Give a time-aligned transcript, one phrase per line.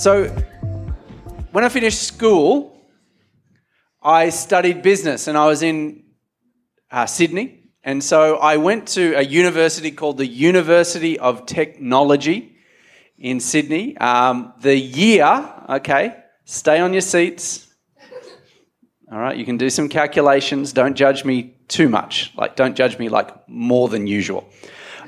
[0.00, 0.24] So,
[1.52, 2.80] when I finished school,
[4.02, 6.04] I studied business and I was in
[6.90, 7.64] uh, Sydney.
[7.84, 12.56] And so I went to a university called the University of Technology
[13.18, 13.94] in Sydney.
[13.98, 17.68] Um, the year, okay, stay on your seats.
[19.12, 20.72] All right, you can do some calculations.
[20.72, 22.32] Don't judge me too much.
[22.38, 24.48] Like, don't judge me like more than usual.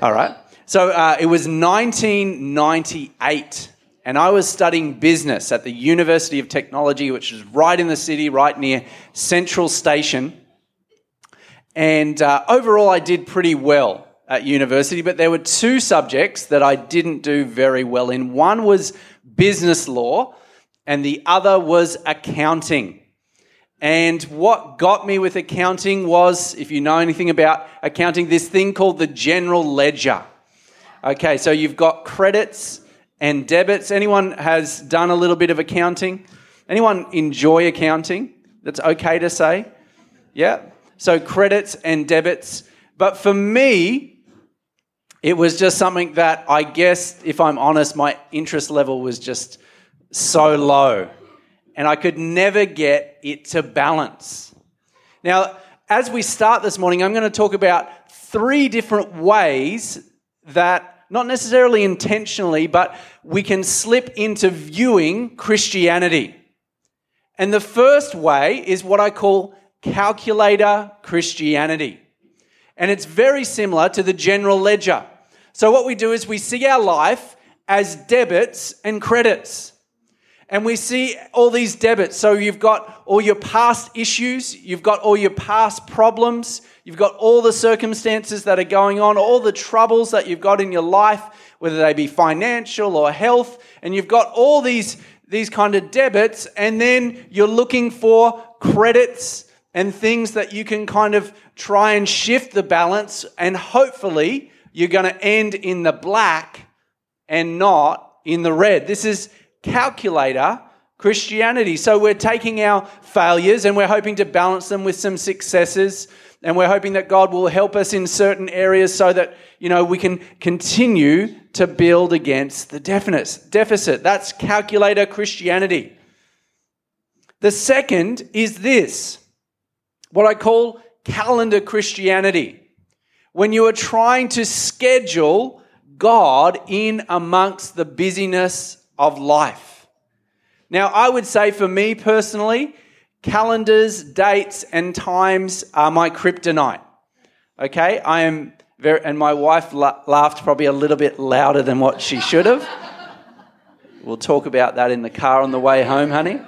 [0.03, 0.37] All right.
[0.67, 3.72] So uh, it was 1998
[4.05, 7.95] and I was studying business at the University of Technology, which is right in the
[7.95, 10.39] city, right near Central Station.
[11.75, 16.61] And uh, overall, I did pretty well at university, but there were two subjects that
[16.61, 18.33] I didn't do very well in.
[18.33, 18.93] One was
[19.35, 20.35] business law,
[20.85, 22.99] and the other was accounting.
[23.79, 28.73] And what got me with accounting was, if you know anything about accounting, this thing
[28.73, 30.23] called the general ledger.
[31.03, 32.81] Okay, so you've got credits
[33.23, 33.89] and debits.
[33.89, 36.27] Anyone has done a little bit of accounting?
[36.67, 38.33] Anyone enjoy accounting?
[38.63, 39.65] That's okay to say?
[40.33, 40.63] Yeah?
[40.97, 42.63] So credits and debits.
[42.97, 44.19] But for me,
[45.21, 49.57] it was just something that I guess, if I'm honest, my interest level was just
[50.11, 51.09] so low.
[51.77, 54.53] And I could never get it to balance.
[55.23, 55.57] Now,
[55.87, 60.09] as we start this morning, I'm going to talk about three different ways
[60.47, 66.35] that not necessarily intentionally, but we can slip into viewing Christianity.
[67.37, 71.99] And the first way is what I call calculator Christianity.
[72.75, 75.05] And it's very similar to the general ledger.
[75.53, 77.35] So, what we do is we see our life
[77.67, 79.72] as debits and credits.
[80.53, 82.15] And we see all these debits.
[82.15, 87.15] So, you've got all your past issues, you've got all your past problems, You've got
[87.15, 90.81] all the circumstances that are going on, all the troubles that you've got in your
[90.81, 91.23] life,
[91.59, 96.45] whether they be financial or health, and you've got all these, these kind of debits,
[96.57, 102.07] and then you're looking for credits and things that you can kind of try and
[102.07, 106.67] shift the balance, and hopefully you're going to end in the black
[107.29, 108.87] and not in the red.
[108.87, 109.29] This is
[109.63, 110.61] calculator
[110.99, 111.75] Christianity.
[111.75, 116.07] So we're taking our failures and we're hoping to balance them with some successes
[116.43, 119.83] and we're hoping that God will help us in certain areas so that, you know,
[119.83, 124.03] we can continue to build against the deficit.
[124.03, 125.97] That's calculator Christianity.
[127.39, 129.19] The second is this
[130.11, 132.59] what I call calendar Christianity.
[133.31, 135.61] When you are trying to schedule
[135.97, 139.87] God in amongst the busyness of life.
[140.69, 142.75] Now, I would say for me personally,
[143.21, 146.81] calendars, dates, and times are my kryptonite.
[147.59, 151.79] Okay, I am very, and my wife la- laughed probably a little bit louder than
[151.79, 152.67] what she should have.
[154.03, 156.39] we'll talk about that in the car on the way home, honey.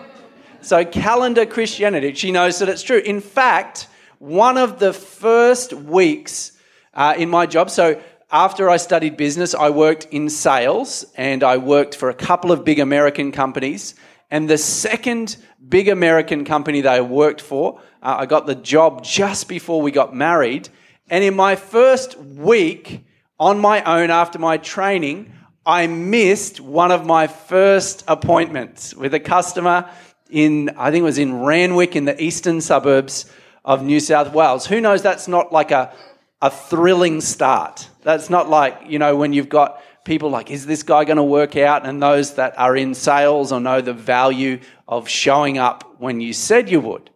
[0.62, 2.98] So, calendar Christianity, she knows that it's true.
[2.98, 3.88] In fact,
[4.18, 6.54] one of the first weeks
[6.94, 8.02] uh, in my job, so
[8.32, 12.66] after I studied business, I worked in sales and I worked for a couple of
[12.66, 13.96] big American companies.
[14.32, 15.38] And the second
[15.68, 19.92] big American company that I worked for, uh, I got the job just before we
[19.92, 20.70] got married.
[21.10, 23.06] And in my first week
[23.40, 25.32] on my own after my training,
[25.66, 29.90] I missed one of my first appointments with a customer
[30.30, 33.26] in, I think it was in Randwick in the eastern suburbs
[33.64, 34.66] of New South Wales.
[34.66, 35.94] Who knows that's not like a,
[36.42, 37.90] a thrilling start?
[38.04, 41.24] That's not like, you know, when you've got people like, is this guy going to
[41.24, 41.86] work out?
[41.86, 46.34] And those that are in sales or know the value of showing up when you
[46.34, 47.10] said you would.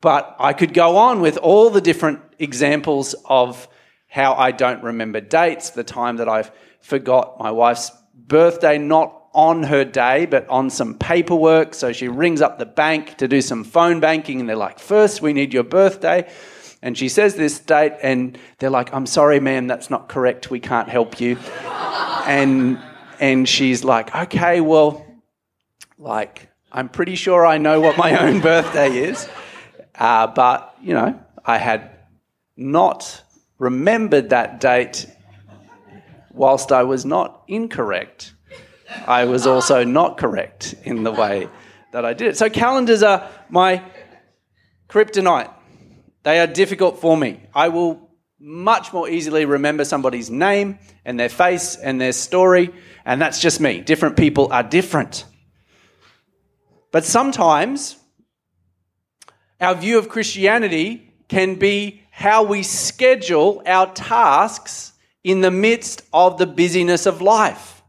[0.00, 3.68] But I could go on with all the different examples of
[4.08, 6.50] how I don't remember dates, the time that I've
[6.80, 11.74] forgot my wife's birthday, not on her day, but on some paperwork.
[11.74, 15.22] So she rings up the bank to do some phone banking, and they're like, First,
[15.22, 16.30] we need your birthday.
[16.84, 20.50] And she says this date, and they're like, I'm sorry, ma'am, that's not correct.
[20.50, 21.38] We can't help you.
[22.26, 22.78] and,
[23.18, 25.04] and she's like, Okay, well,
[25.96, 29.26] like, I'm pretty sure I know what my own birthday is.
[29.94, 31.90] Uh, but, you know, I had
[32.54, 33.22] not
[33.58, 35.06] remembered that date
[36.34, 38.34] whilst I was not incorrect.
[39.06, 41.48] I was also not correct in the way
[41.92, 42.36] that I did it.
[42.36, 43.82] So calendars are my
[44.90, 45.50] kryptonite.
[46.24, 47.40] They are difficult for me.
[47.54, 48.10] I will
[48.40, 52.70] much more easily remember somebody's name and their face and their story,
[53.04, 53.80] and that's just me.
[53.80, 55.26] Different people are different.
[56.90, 57.96] But sometimes
[59.60, 64.92] our view of Christianity can be how we schedule our tasks
[65.22, 67.82] in the midst of the busyness of life.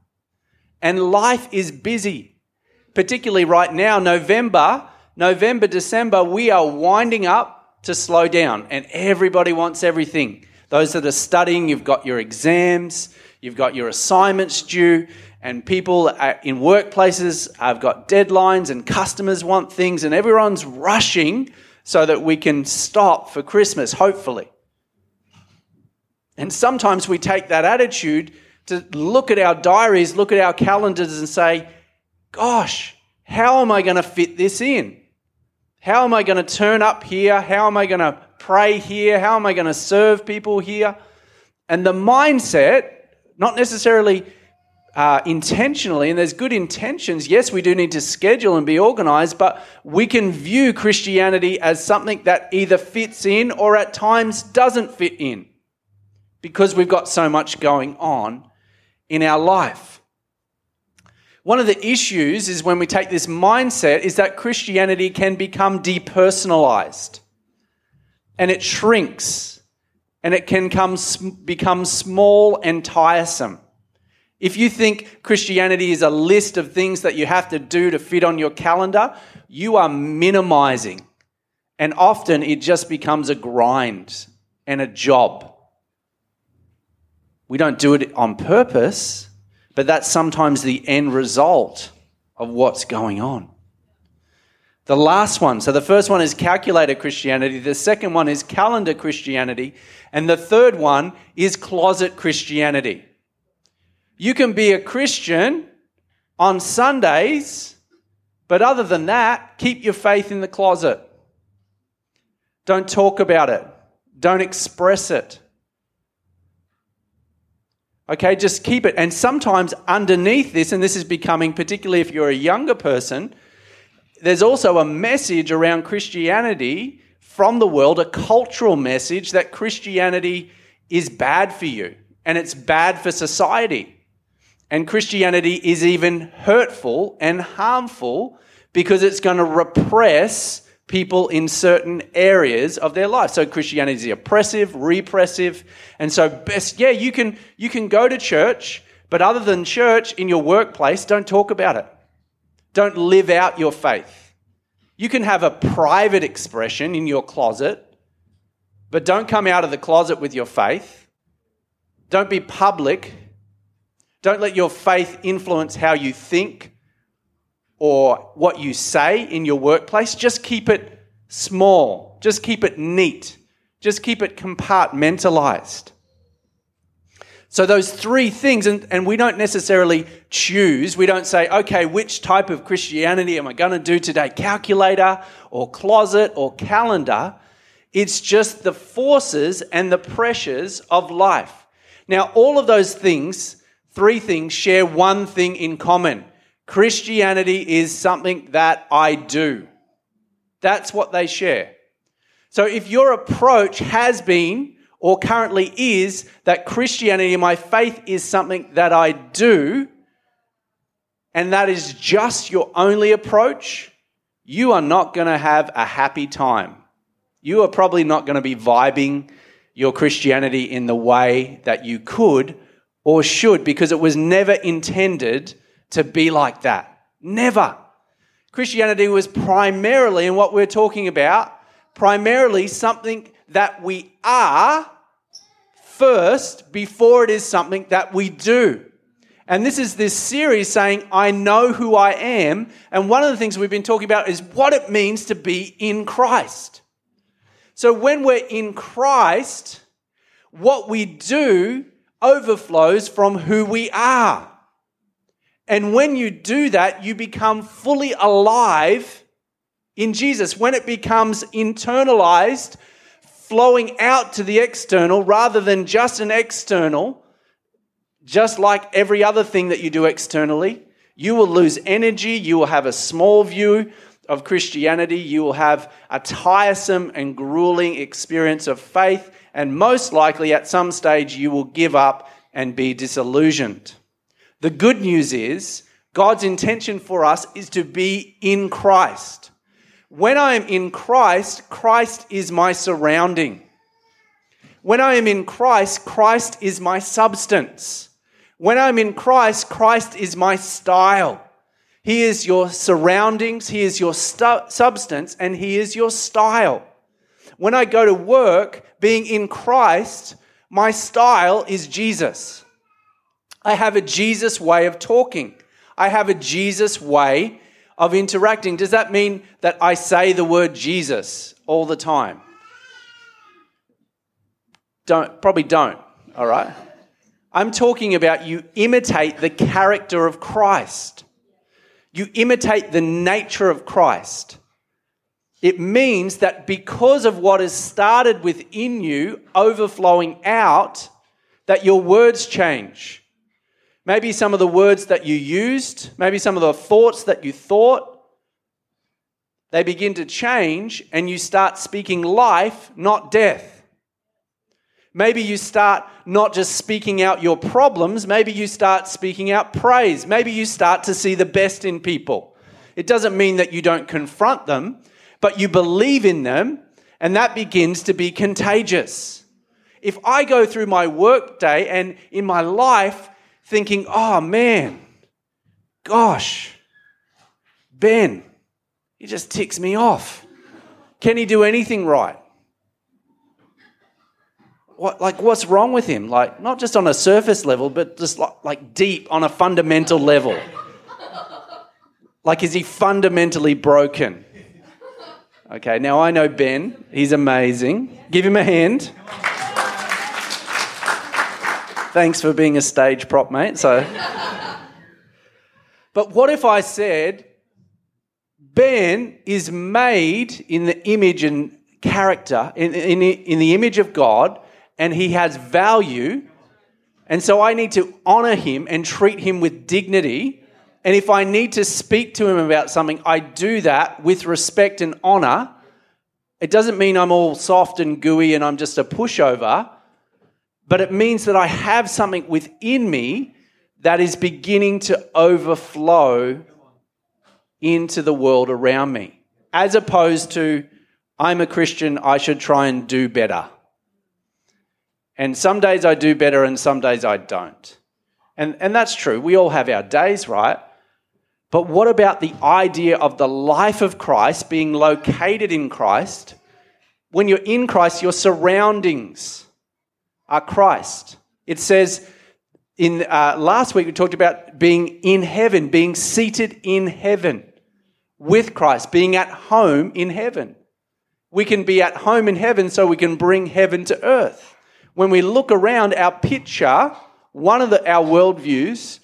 [0.82, 2.36] And life is busy,
[2.94, 9.54] particularly right now, November, November, December, we are winding up to slow down, and everybody
[9.54, 10.46] wants everything.
[10.70, 15.08] Those that are studying, you've got your exams, you've got your assignments due,
[15.42, 21.52] and people in workplaces have got deadlines, and customers want things, and everyone's rushing
[21.84, 24.50] so that we can stop for Christmas, hopefully.
[26.38, 28.34] And sometimes we take that attitude
[28.66, 31.70] to look at our diaries, look at our calendars, and say,
[32.32, 35.00] Gosh, how am I going to fit this in?
[35.86, 37.40] How am I going to turn up here?
[37.40, 39.20] How am I going to pray here?
[39.20, 40.98] How am I going to serve people here?
[41.70, 42.90] And the mindset,
[43.38, 44.26] not necessarily
[44.96, 47.28] uh, intentionally, and there's good intentions.
[47.28, 51.86] Yes, we do need to schedule and be organized, but we can view Christianity as
[51.86, 55.46] something that either fits in or at times doesn't fit in
[56.42, 58.50] because we've got so much going on
[59.08, 59.95] in our life.
[61.46, 65.84] One of the issues is when we take this mindset is that Christianity can become
[65.84, 67.20] depersonalized
[68.40, 69.60] and it shrinks
[70.24, 70.98] and it can come,
[71.46, 73.60] become small and tiresome.
[74.40, 78.00] If you think Christianity is a list of things that you have to do to
[78.00, 79.16] fit on your calendar,
[79.48, 81.06] you are minimizing.
[81.78, 84.26] And often it just becomes a grind
[84.66, 85.54] and a job.
[87.48, 89.25] We don't do it on purpose,
[89.76, 91.92] but that's sometimes the end result
[92.38, 93.50] of what's going on.
[94.86, 98.94] The last one, so the first one is calculated Christianity, the second one is calendar
[98.94, 99.74] Christianity,
[100.14, 103.04] and the third one is closet Christianity.
[104.18, 105.68] You can be a Christian
[106.38, 107.76] on Sundays,
[108.48, 111.02] but other than that, keep your faith in the closet.
[112.66, 113.66] Don't talk about it,
[114.20, 115.40] don't express it.
[118.08, 118.96] Okay, just keep it.
[118.98, 123.34] And sometimes underneath this, and this is becoming, particularly if you're a younger person,
[124.22, 130.52] there's also a message around Christianity from the world, a cultural message that Christianity
[130.90, 133.96] is bad for you and it's bad for society.
[134.70, 138.40] And Christianity is even hurtful and harmful
[138.74, 143.32] because it's going to repress people in certain areas of their life.
[143.32, 145.64] So Christianity is oppressive, repressive,
[146.00, 150.14] and so best yeah, you can you can go to church, but other than church
[150.14, 151.86] in your workplace, don't talk about it.
[152.74, 154.34] Don't live out your faith.
[154.98, 157.82] You can have a private expression in your closet,
[158.92, 161.08] but don't come out of the closet with your faith.
[162.10, 163.12] Don't be public
[164.26, 166.75] don't let your faith influence how you think
[167.80, 170.16] or what you say in your workplace.
[170.16, 173.38] Just keep it small, just keep it neat,
[173.82, 175.92] just keep it compartmentalized.
[177.50, 182.22] So, those three things, and, and we don't necessarily choose, we don't say, okay, which
[182.22, 184.30] type of Christianity am I going to do today?
[184.30, 187.36] Calculator or closet or calendar.
[187.94, 191.66] It's just the forces and the pressures of life.
[192.10, 196.26] Now, all of those things three things share one thing in common
[196.66, 199.68] Christianity is something that I do.
[200.62, 201.76] That's what they share.
[202.50, 208.72] So if your approach has been or currently is that Christianity, my faith, is something
[208.74, 209.88] that I do,
[211.34, 213.92] and that is just your only approach,
[214.46, 216.76] you are not going to have a happy time.
[217.42, 219.30] You are probably not going to be vibing
[219.74, 222.58] your Christianity in the way that you could
[223.04, 225.54] or should because it was never intended
[225.96, 227.02] to be like that.
[227.22, 227.78] Never.
[228.52, 231.52] Christianity was primarily, and what we're talking about,
[231.94, 234.90] primarily something that we are
[235.84, 238.86] first before it is something that we do.
[239.48, 242.70] And this is this series saying, I know who I am.
[242.92, 245.76] And one of the things we've been talking about is what it means to be
[245.78, 246.82] in Christ.
[247.74, 249.82] So when we're in Christ,
[250.52, 251.86] what we do
[252.22, 254.52] overflows from who we are.
[255.68, 259.24] And when you do that, you become fully alive
[259.96, 260.58] in Jesus.
[260.58, 262.76] When it becomes internalized,
[263.22, 267.24] flowing out to the external rather than just an external,
[268.24, 270.84] just like every other thing that you do externally,
[271.16, 272.32] You will lose energy.
[272.32, 273.92] You will have a small view
[274.28, 275.18] of Christianity.
[275.18, 279.32] You will have a tiresome and grueling experience of faith.
[279.54, 283.94] And most likely, at some stage, you will give up and be disillusioned.
[284.62, 285.84] The good news is
[286.14, 289.52] God's intention for us is to be in Christ.
[290.10, 293.64] When I am in Christ, Christ is my surrounding.
[294.82, 298.10] When I am in Christ, Christ is my substance.
[298.58, 301.42] When I'm in Christ, Christ is my style.
[302.04, 306.88] He is your surroundings, He is your stu- substance, and He is your style.
[307.58, 310.36] When I go to work, being in Christ,
[310.70, 312.65] my style is Jesus.
[313.66, 315.56] I have a Jesus way of talking.
[315.98, 317.60] I have a Jesus way
[317.98, 318.76] of interacting.
[318.76, 322.42] Does that mean that I say the word Jesus all the time?
[325.08, 326.00] Don't, probably don't,
[326.36, 326.74] all right?
[327.52, 331.24] I'm talking about you imitate the character of Christ.
[332.14, 334.58] You imitate the nature of Christ.
[335.62, 341.10] It means that because of what has started within you overflowing out,
[341.66, 343.25] that your words change.
[344.06, 347.52] Maybe some of the words that you used, maybe some of the thoughts that you
[347.52, 348.22] thought,
[349.72, 353.84] they begin to change and you start speaking life, not death.
[355.14, 360.28] Maybe you start not just speaking out your problems, maybe you start speaking out praise.
[360.28, 362.56] Maybe you start to see the best in people.
[362.96, 365.02] It doesn't mean that you don't confront them,
[365.42, 366.80] but you believe in them,
[367.20, 369.46] and that begins to be contagious.
[370.02, 373.30] If I go through my workday and in my life
[373.66, 375.00] thinking, oh man,
[376.04, 376.74] gosh,
[377.92, 378.44] Ben,
[379.18, 380.46] he just ticks me off.
[381.20, 382.38] Can he do anything right?
[384.98, 386.30] what, like what's wrong with him?
[386.30, 390.20] Like not just on a surface level, but just like, like deep on a fundamental
[390.20, 390.60] level.
[392.44, 394.46] Like is he fundamentally broken?
[395.72, 397.04] Okay, now I know Ben.
[397.12, 398.18] He's amazing.
[398.30, 399.12] Give him a hand.
[402.16, 403.78] Thanks for being a stage prop, mate.
[403.78, 404.00] So
[406.14, 407.44] But what if I said
[408.58, 414.62] Ben is made in the image and character, in, in, in the image of God,
[414.98, 416.44] and he has value.
[417.28, 420.64] And so I need to honor him and treat him with dignity.
[421.04, 425.02] And if I need to speak to him about something, I do that with respect
[425.02, 425.70] and honor.
[426.62, 429.90] It doesn't mean I'm all soft and gooey and I'm just a pushover,
[430.88, 433.56] but it means that I have something within me
[434.02, 436.64] that is beginning to overflow
[437.82, 439.40] into the world around me,
[439.74, 440.86] as opposed to,
[441.40, 443.68] I'm a Christian, I should try and do better.
[445.38, 447.98] And some days I do better and some days I don't.
[448.56, 449.42] And, and that's true.
[449.42, 450.80] We all have our days, right?
[451.72, 456.56] But what about the idea of the life of Christ being located in Christ?
[457.32, 459.65] When you're in Christ, your surroundings
[460.48, 461.38] are Christ.
[461.66, 462.30] It says
[462.98, 467.72] in uh, last week we talked about being in heaven, being seated in heaven
[468.38, 470.76] with Christ, being at home in heaven.
[471.52, 474.76] We can be at home in heaven so we can bring heaven to earth
[475.16, 477.16] when we look around our picture,
[477.54, 479.20] one of the, our worldviews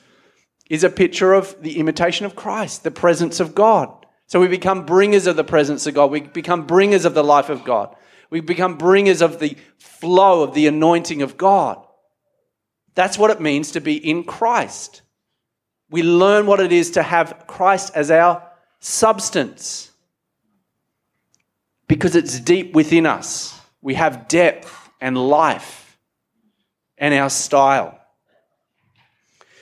[0.70, 4.06] is a picture of the imitation of Christ, the presence of God.
[4.26, 6.10] So we become bringers of the presence of God.
[6.10, 7.94] We become bringers of the life of God.
[8.32, 11.86] We become bringers of the flow of the anointing of God.
[12.96, 15.02] That's what it means to be in Christ.
[15.90, 19.92] We learn what it is to have Christ as our substance
[21.88, 23.60] because it's deep within us.
[23.82, 25.98] We have depth and life
[26.98, 28.00] and our style.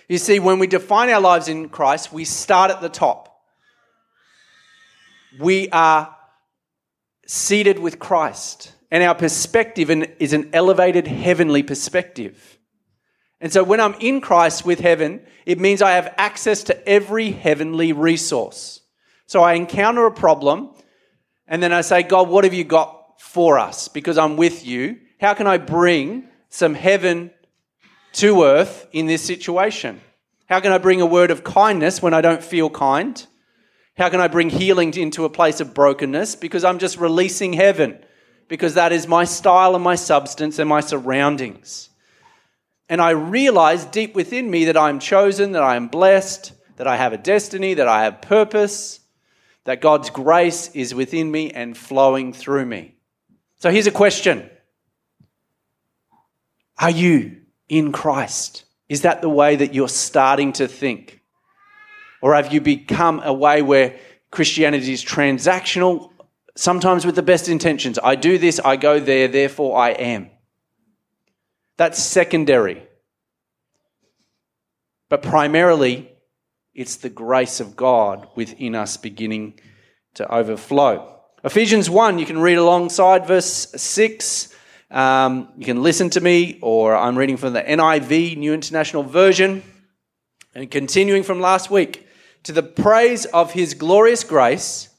[0.08, 3.42] You see, when we define our lives in Christ, we start at the top.
[5.40, 6.16] We are
[7.32, 12.58] seated with Christ, and our perspective is an elevated heavenly perspective.
[13.40, 17.30] And so when I'm in Christ with heaven, it means I have access to every
[17.30, 18.82] heavenly resource.
[19.28, 20.72] So I encounter a problem,
[21.48, 23.90] and then I say, God, what have you got for us?
[23.90, 24.98] Because I'm with you.
[25.22, 27.30] How can I bring some heaven
[28.14, 30.02] to earth in this situation?
[30.48, 33.24] How can I bring a word of kindness when I don't feel kind?
[34.00, 36.38] How can I bring healing into a place of brokenness?
[36.38, 38.00] Because I'm just releasing heaven,
[38.48, 41.90] because that is my style and my substance and my surroundings.
[42.88, 46.96] And I realize deep within me that I'm chosen, that I am blessed, that I
[46.96, 49.02] have a destiny, that I have purpose,
[49.66, 52.96] that God's grace is within me and flowing through me.
[53.58, 54.50] So here's a question
[56.78, 58.64] are you in Christ?
[58.88, 61.19] Is that the way that you're starting to think?
[62.22, 63.98] Or have you become a way where
[64.32, 66.12] Christianity is transactional,
[66.56, 67.98] sometimes with the best intentions?
[68.04, 70.30] I do this, I go there, therefore I am.
[71.78, 72.84] That's secondary.
[75.08, 76.12] But primarily,
[76.74, 79.60] it's the grace of God within us beginning
[80.16, 81.20] to overflow.
[81.44, 84.54] Ephesians 1, you can read alongside verse 6.
[84.92, 89.64] Um, you can listen to me, or I'm reading from the NIV, New International Version.
[90.54, 92.06] And continuing from last week,
[92.44, 94.90] to the praise of his glorious grace,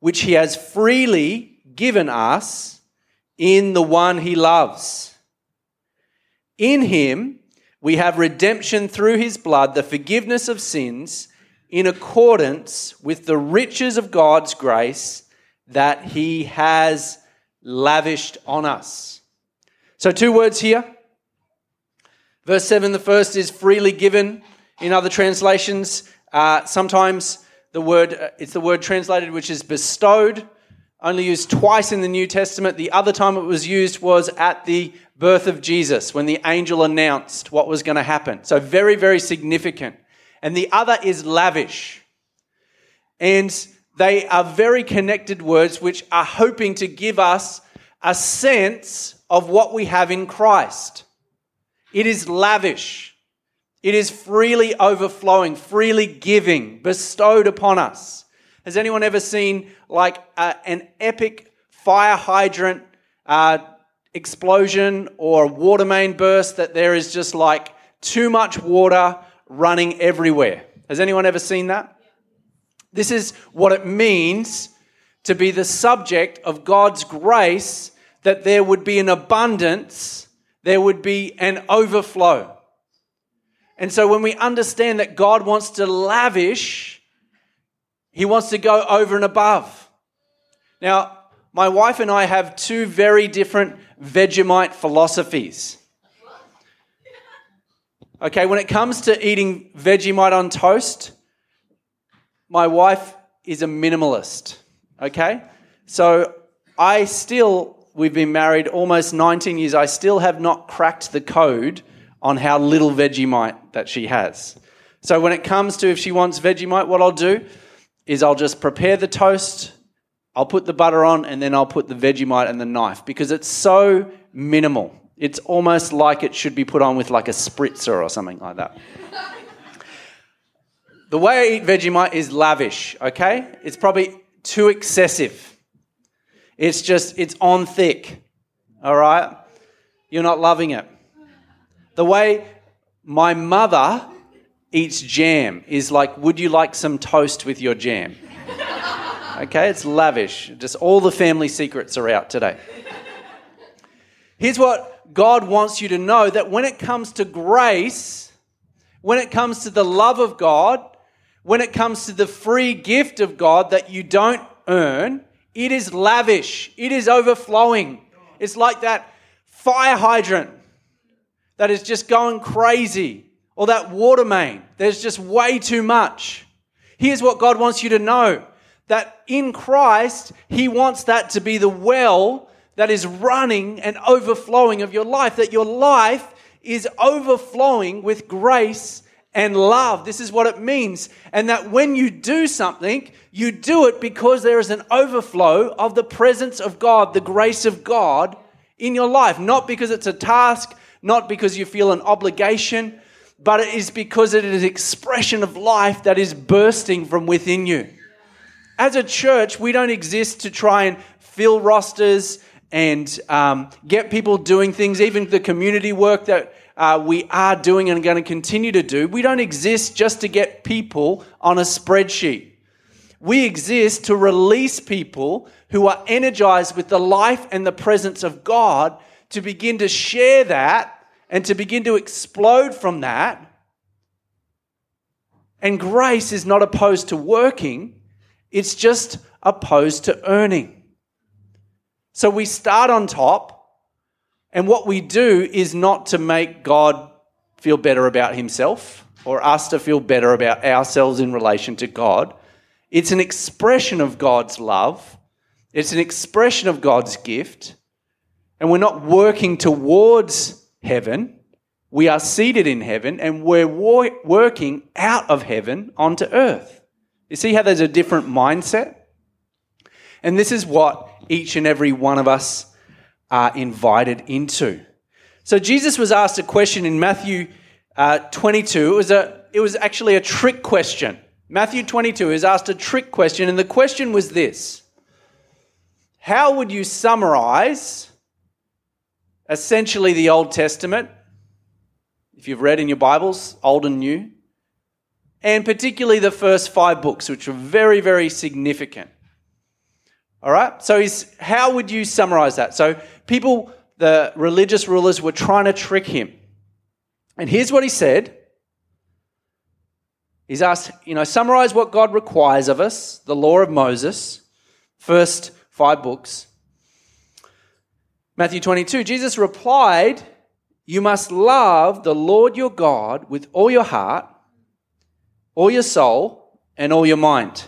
[0.00, 2.80] which he has freely given us
[3.38, 5.14] in the one he loves.
[6.58, 7.40] In him,
[7.80, 11.28] we have redemption through his blood, the forgiveness of sins,
[11.68, 15.24] in accordance with the riches of God's grace
[15.68, 17.18] that he has
[17.62, 19.20] lavished on us.
[19.96, 20.84] So, two words here.
[22.44, 24.42] Verse 7, the first is freely given.
[24.80, 27.38] In other translations, uh, sometimes
[27.72, 30.46] the word, uh, it's the word translated which is bestowed,
[31.00, 32.76] only used twice in the New Testament.
[32.76, 36.84] The other time it was used was at the birth of Jesus when the angel
[36.84, 38.44] announced what was going to happen.
[38.44, 39.96] So, very, very significant.
[40.42, 42.02] And the other is lavish.
[43.20, 47.60] And they are very connected words which are hoping to give us
[48.02, 51.04] a sense of what we have in Christ.
[51.92, 53.11] It is lavish.
[53.82, 58.24] It is freely overflowing, freely giving, bestowed upon us.
[58.64, 62.84] Has anyone ever seen like an epic fire hydrant
[63.26, 63.58] uh,
[64.14, 70.00] explosion or a water main burst that there is just like too much water running
[70.00, 70.64] everywhere.
[70.88, 71.96] Has anyone ever seen that?
[72.92, 74.68] This is what it means
[75.24, 80.28] to be the subject of God's grace, that there would be an abundance,
[80.62, 82.51] there would be an overflow.
[83.82, 87.02] And so when we understand that God wants to lavish,
[88.12, 89.90] He wants to go over and above.
[90.80, 91.18] Now,
[91.52, 95.78] my wife and I have two very different Vegemite philosophies.
[98.22, 101.10] Okay, when it comes to eating Vegemite on toast,
[102.48, 104.58] my wife is a minimalist.
[105.00, 105.42] Okay?
[105.86, 106.32] So
[106.78, 111.82] I still, we've been married almost 19 years, I still have not cracked the code
[112.22, 114.56] on how little Vegemite that she has.
[115.00, 117.44] So when it comes to if she wants Vegemite, what I'll do
[118.06, 119.72] is I'll just prepare the toast,
[120.34, 123.32] I'll put the butter on, and then I'll put the Vegemite and the knife because
[123.32, 124.96] it's so minimal.
[125.16, 128.56] It's almost like it should be put on with like a spritzer or something like
[128.56, 128.78] that.
[131.10, 133.48] the way I eat Vegemite is lavish, okay?
[133.64, 135.56] It's probably too excessive.
[136.56, 138.22] It's just, it's on thick,
[138.82, 139.36] all right?
[140.10, 140.86] You're not loving it.
[141.94, 142.46] The way
[143.04, 144.06] my mother
[144.70, 148.16] eats jam is like, would you like some toast with your jam?
[149.36, 150.52] Okay, it's lavish.
[150.58, 152.58] Just all the family secrets are out today.
[154.38, 158.32] Here's what God wants you to know that when it comes to grace,
[159.02, 160.80] when it comes to the love of God,
[161.42, 165.24] when it comes to the free gift of God that you don't earn,
[165.54, 168.00] it is lavish, it is overflowing.
[168.38, 169.12] It's like that
[169.46, 170.50] fire hydrant
[171.56, 174.62] that is just going crazy, or that water main.
[174.78, 176.46] There's just way too much.
[176.98, 178.44] Here's what God wants you to know
[178.88, 184.82] that in Christ, He wants that to be the well that is running and overflowing
[184.82, 186.26] of your life, that your life
[186.62, 189.02] is overflowing with grace
[189.34, 190.04] and love.
[190.04, 191.08] This is what it means.
[191.32, 195.94] And that when you do something, you do it because there is an overflow of
[195.94, 198.36] the presence of God, the grace of God
[198.78, 199.38] in your life.
[199.38, 203.00] Not because it's a task, not because you feel an obligation,
[203.38, 207.88] but it is because it is expression of life that is bursting from within you
[208.82, 214.36] as a church, we don't exist to try and fill rosters and um, get people
[214.38, 218.72] doing things, even the community work that uh, we are doing and going to continue
[218.72, 219.06] to do.
[219.06, 222.54] We don't exist just to get people on a spreadsheet.
[223.20, 228.42] We exist to release people who are energized with the life and the presence of
[228.42, 228.98] God
[229.32, 233.48] to begin to share that and to begin to explode from that.
[235.60, 238.00] And grace is not opposed to working,
[238.50, 240.82] it's just opposed to earning.
[242.12, 243.66] So we start on top,
[244.52, 247.10] and what we do is not to make God
[247.56, 252.34] feel better about himself or us to feel better about ourselves in relation to God.
[252.90, 255.16] It's an expression of God's love,
[255.72, 257.76] it's an expression of God's gift,
[258.62, 261.40] and we're not working towards heaven,
[261.90, 266.80] we are seated in heaven and we're working out of heaven onto earth.
[267.28, 268.94] You see how there's a different mindset?
[270.22, 272.72] And this is what each and every one of us
[273.32, 274.86] are invited into.
[275.42, 277.48] So Jesus was asked a question in Matthew
[277.96, 278.92] uh, 22.
[278.92, 281.18] It was, a, it was actually a trick question.
[281.48, 284.82] Matthew 22 is asked a trick question, and the question was this
[286.20, 288.11] How would you summarize
[289.52, 291.10] essentially the Old Testament?
[292.34, 294.30] If you've read in your Bibles, Old and New,
[295.42, 299.10] and particularly the first five books, which are very, very significant.
[300.42, 300.82] All right?
[300.82, 302.74] So, he's, how would you summarize that?
[302.74, 306.32] So, people, the religious rulers, were trying to trick him.
[307.36, 308.36] And here's what he said
[310.48, 314.42] He's asked, you know, summarize what God requires of us, the law of Moses,
[314.98, 316.46] first five books.
[318.36, 320.22] Matthew 22, Jesus replied,
[320.86, 324.26] You must love the Lord your God with all your heart,
[325.54, 327.64] all your soul, and all your mind.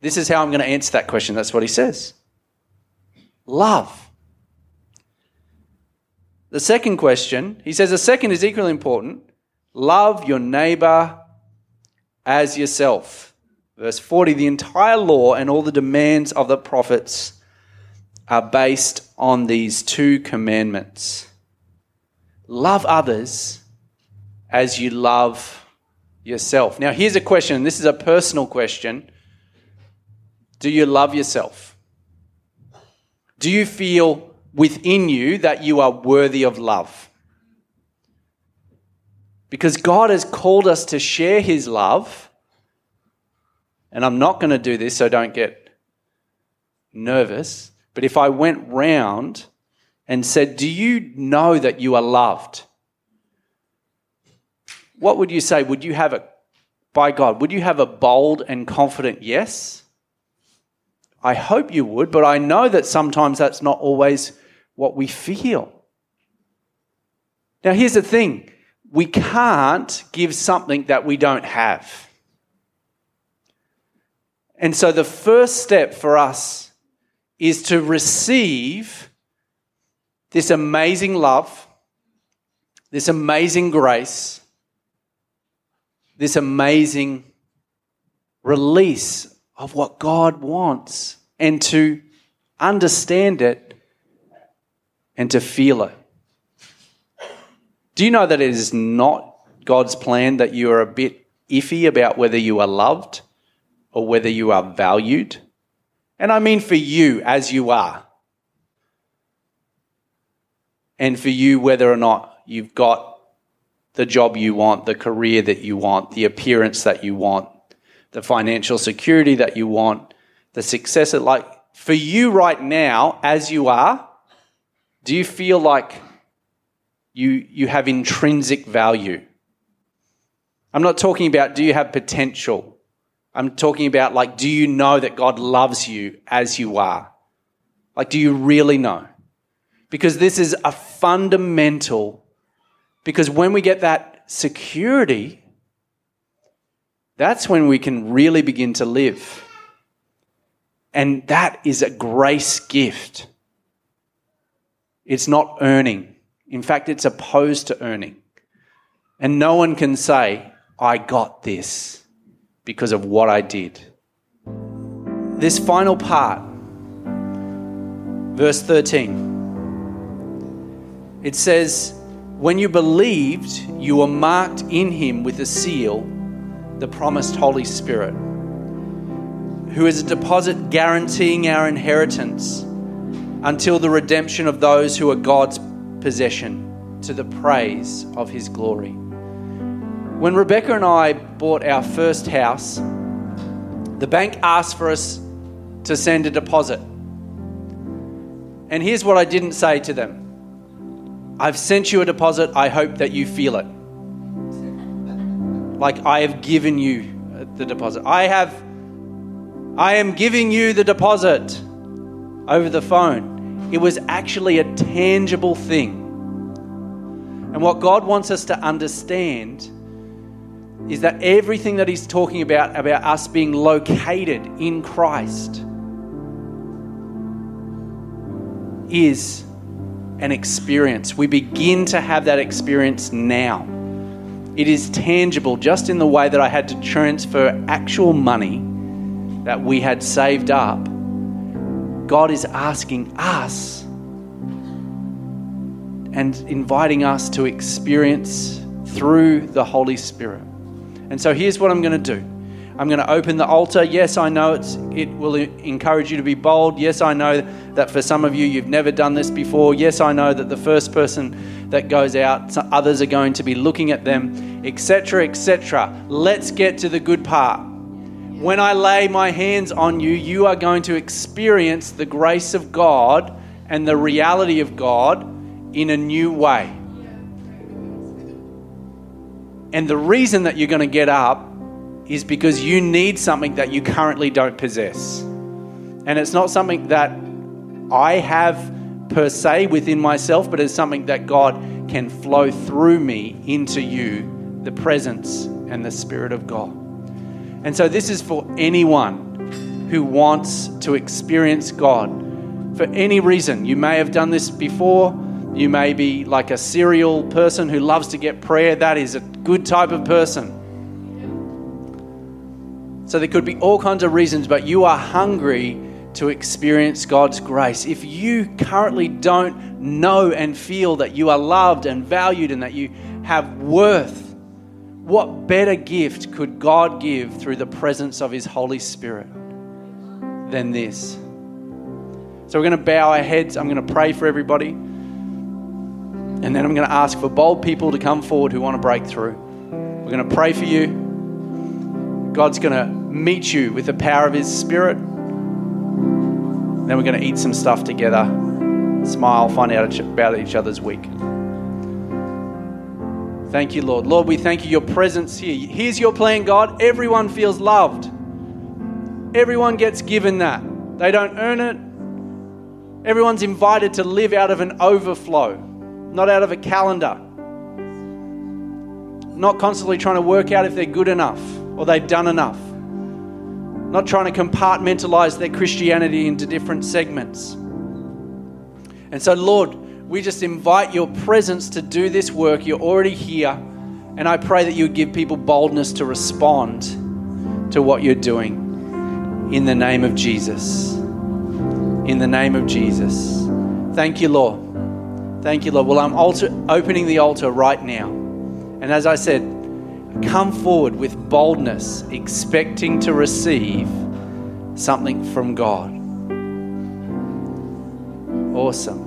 [0.00, 1.34] This is how I'm going to answer that question.
[1.34, 2.14] That's what he says.
[3.46, 4.10] Love.
[6.50, 9.28] The second question, he says the second is equally important.
[9.74, 11.18] Love your neighbor
[12.24, 13.34] as yourself.
[13.76, 17.35] Verse 40 The entire law and all the demands of the prophets
[18.28, 21.28] are based on these two commandments
[22.48, 23.60] love others
[24.50, 25.66] as you love
[26.24, 26.78] yourself.
[26.78, 27.62] Now, here's a question.
[27.62, 29.10] This is a personal question.
[30.58, 31.76] Do you love yourself?
[33.38, 37.10] Do you feel within you that you are worthy of love?
[39.50, 42.30] Because God has called us to share His love.
[43.92, 45.70] And I'm not going to do this, so don't get
[46.92, 47.70] nervous.
[47.96, 49.46] But if I went round
[50.06, 52.62] and said, Do you know that you are loved?
[54.98, 55.62] What would you say?
[55.62, 56.24] Would you have a,
[56.92, 59.82] by God, would you have a bold and confident yes?
[61.22, 64.32] I hope you would, but I know that sometimes that's not always
[64.74, 65.72] what we feel.
[67.64, 68.50] Now, here's the thing
[68.90, 72.10] we can't give something that we don't have.
[74.54, 76.65] And so the first step for us
[77.38, 79.10] is to receive
[80.30, 81.66] this amazing love,
[82.90, 84.40] this amazing grace,
[86.16, 87.24] this amazing
[88.42, 92.00] release of what God wants, and to
[92.58, 93.74] understand it
[95.16, 95.94] and to feel it.
[97.94, 101.88] Do you know that it is not God's plan that you are a bit iffy
[101.88, 103.22] about whether you are loved
[103.90, 105.38] or whether you are valued?
[106.18, 108.04] And I mean for you as you are.
[110.98, 113.18] And for you, whether or not you've got
[113.94, 117.48] the job you want, the career that you want, the appearance that you want,
[118.12, 120.14] the financial security that you want,
[120.54, 124.08] the success that, like, for you right now, as you are,
[125.04, 125.92] do you feel like
[127.16, 129.22] you, you have intrinsic value.
[130.74, 132.75] I'm not talking about do you have potential.
[133.36, 137.12] I'm talking about like, do you know that God loves you as you are?
[137.94, 139.06] Like, do you really know?
[139.90, 142.24] Because this is a fundamental,
[143.04, 145.44] because when we get that security,
[147.18, 149.44] that's when we can really begin to live.
[150.94, 153.26] And that is a grace gift.
[155.04, 156.16] It's not earning.
[156.48, 158.16] In fact, it's opposed to earning.
[159.20, 162.02] And no one can say, I got this
[162.66, 163.80] because of what I did.
[165.38, 166.42] This final part,
[168.36, 171.94] verse 13, it says,
[172.38, 173.48] When you believed,
[173.78, 176.02] you were marked in him with a seal,
[176.78, 178.12] the promised Holy Spirit,
[179.72, 182.62] who is a deposit guaranteeing our inheritance
[183.42, 185.60] until the redemption of those who are God's
[186.00, 188.96] possession to the praise of his glory.
[190.18, 195.20] When Rebecca and I bought our first house, the bank asked for us
[195.84, 196.80] to send a deposit.
[198.70, 202.96] And here's what I didn't say to them I've sent you a deposit, I hope
[202.96, 203.66] that you feel it.
[205.78, 207.12] Like I have given you
[207.56, 208.02] the deposit.
[208.06, 208.54] I have,
[209.76, 211.60] I am giving you the deposit
[212.48, 213.68] over the phone.
[213.70, 216.04] It was actually a tangible thing.
[217.52, 219.70] And what God wants us to understand
[220.88, 225.64] is that everything that He's talking about, about us being located in Christ,
[228.88, 229.44] is
[230.18, 231.16] an experience.
[231.16, 233.66] We begin to have that experience now.
[234.56, 238.62] It is tangible just in the way that I had to transfer actual money
[239.44, 240.82] that we had saved up.
[242.06, 243.82] God is asking us
[246.12, 250.42] and inviting us to experience through the Holy Spirit.
[251.10, 252.24] And so here's what I'm going to do.
[252.78, 253.82] I'm going to open the altar.
[253.82, 254.52] Yes, I know
[254.94, 256.78] it will encourage you to be bold.
[256.78, 257.40] Yes, I know
[257.74, 259.72] that for some of you, you've never done this before.
[259.74, 263.54] Yes, I know that the first person that goes out, others are going to be
[263.54, 266.04] looking at them, etc., etc.
[266.08, 267.60] Let's get to the good part.
[267.60, 272.72] When I lay my hands on you, you are going to experience the grace of
[272.72, 273.34] God
[273.70, 275.22] and the reality of God
[275.74, 276.75] in a new way.
[279.76, 281.46] And the reason that you're going to get up
[282.06, 285.20] is because you need something that you currently don't possess.
[285.20, 287.10] And it's not something that
[287.92, 288.72] I have
[289.10, 291.56] per se within myself, but it's something that God
[291.90, 296.70] can flow through me into you, the presence and the Spirit of God.
[297.62, 302.08] And so, this is for anyone who wants to experience God
[302.78, 303.66] for any reason.
[303.66, 305.12] You may have done this before.
[305.56, 308.76] You may be like a serial person who loves to get prayer.
[308.76, 310.52] That is a good type of person.
[313.06, 315.80] So there could be all kinds of reasons, but you are hungry
[316.14, 317.86] to experience God's grace.
[317.86, 322.74] If you currently don't know and feel that you are loved and valued and that
[322.74, 322.90] you
[323.22, 324.34] have worth,
[325.04, 329.32] what better gift could God give through the presence of His Holy Spirit
[330.50, 331.12] than this?
[332.48, 333.56] So we're going to bow our heads.
[333.56, 334.76] I'm going to pray for everybody.
[336.46, 338.80] And then I'm going to ask for bold people to come forward who want to
[338.80, 339.32] break through.
[339.32, 342.30] We're going to pray for you.
[342.32, 344.96] God's going to meet you with the power of His Spirit.
[344.96, 348.24] Then we're going to eat some stuff together,
[349.04, 351.02] smile, find out about each other's week.
[353.50, 354.06] Thank you, Lord.
[354.06, 355.66] Lord, we thank you your presence here.
[355.66, 356.80] Here's your plan, God.
[356.80, 358.04] Everyone feels loved.
[359.36, 360.62] Everyone gets given that.
[360.96, 361.76] They don't earn it.
[363.04, 365.60] Everyone's invited to live out of an overflow,
[366.16, 367.14] not out of a calendar.
[369.38, 371.38] Not constantly trying to work out if they're good enough
[371.76, 372.58] or they've done enough.
[373.92, 377.52] Not trying to compartmentalize their Christianity into different segments.
[379.12, 379.74] And so, Lord,
[380.08, 382.66] we just invite your presence to do this work.
[382.66, 383.50] You're already here.
[384.16, 386.82] And I pray that you would give people boldness to respond
[387.72, 389.50] to what you're doing.
[389.52, 390.94] In the name of Jesus.
[390.94, 393.46] In the name of Jesus.
[393.94, 394.65] Thank you, Lord.
[395.46, 395.86] Thank you, Lord.
[395.86, 396.16] Well, I'm
[396.68, 398.08] opening the altar right now.
[398.08, 399.42] And as I said,
[400.24, 403.86] come forward with boldness, expecting to receive
[404.74, 405.92] something from God.
[408.56, 409.06] Awesome.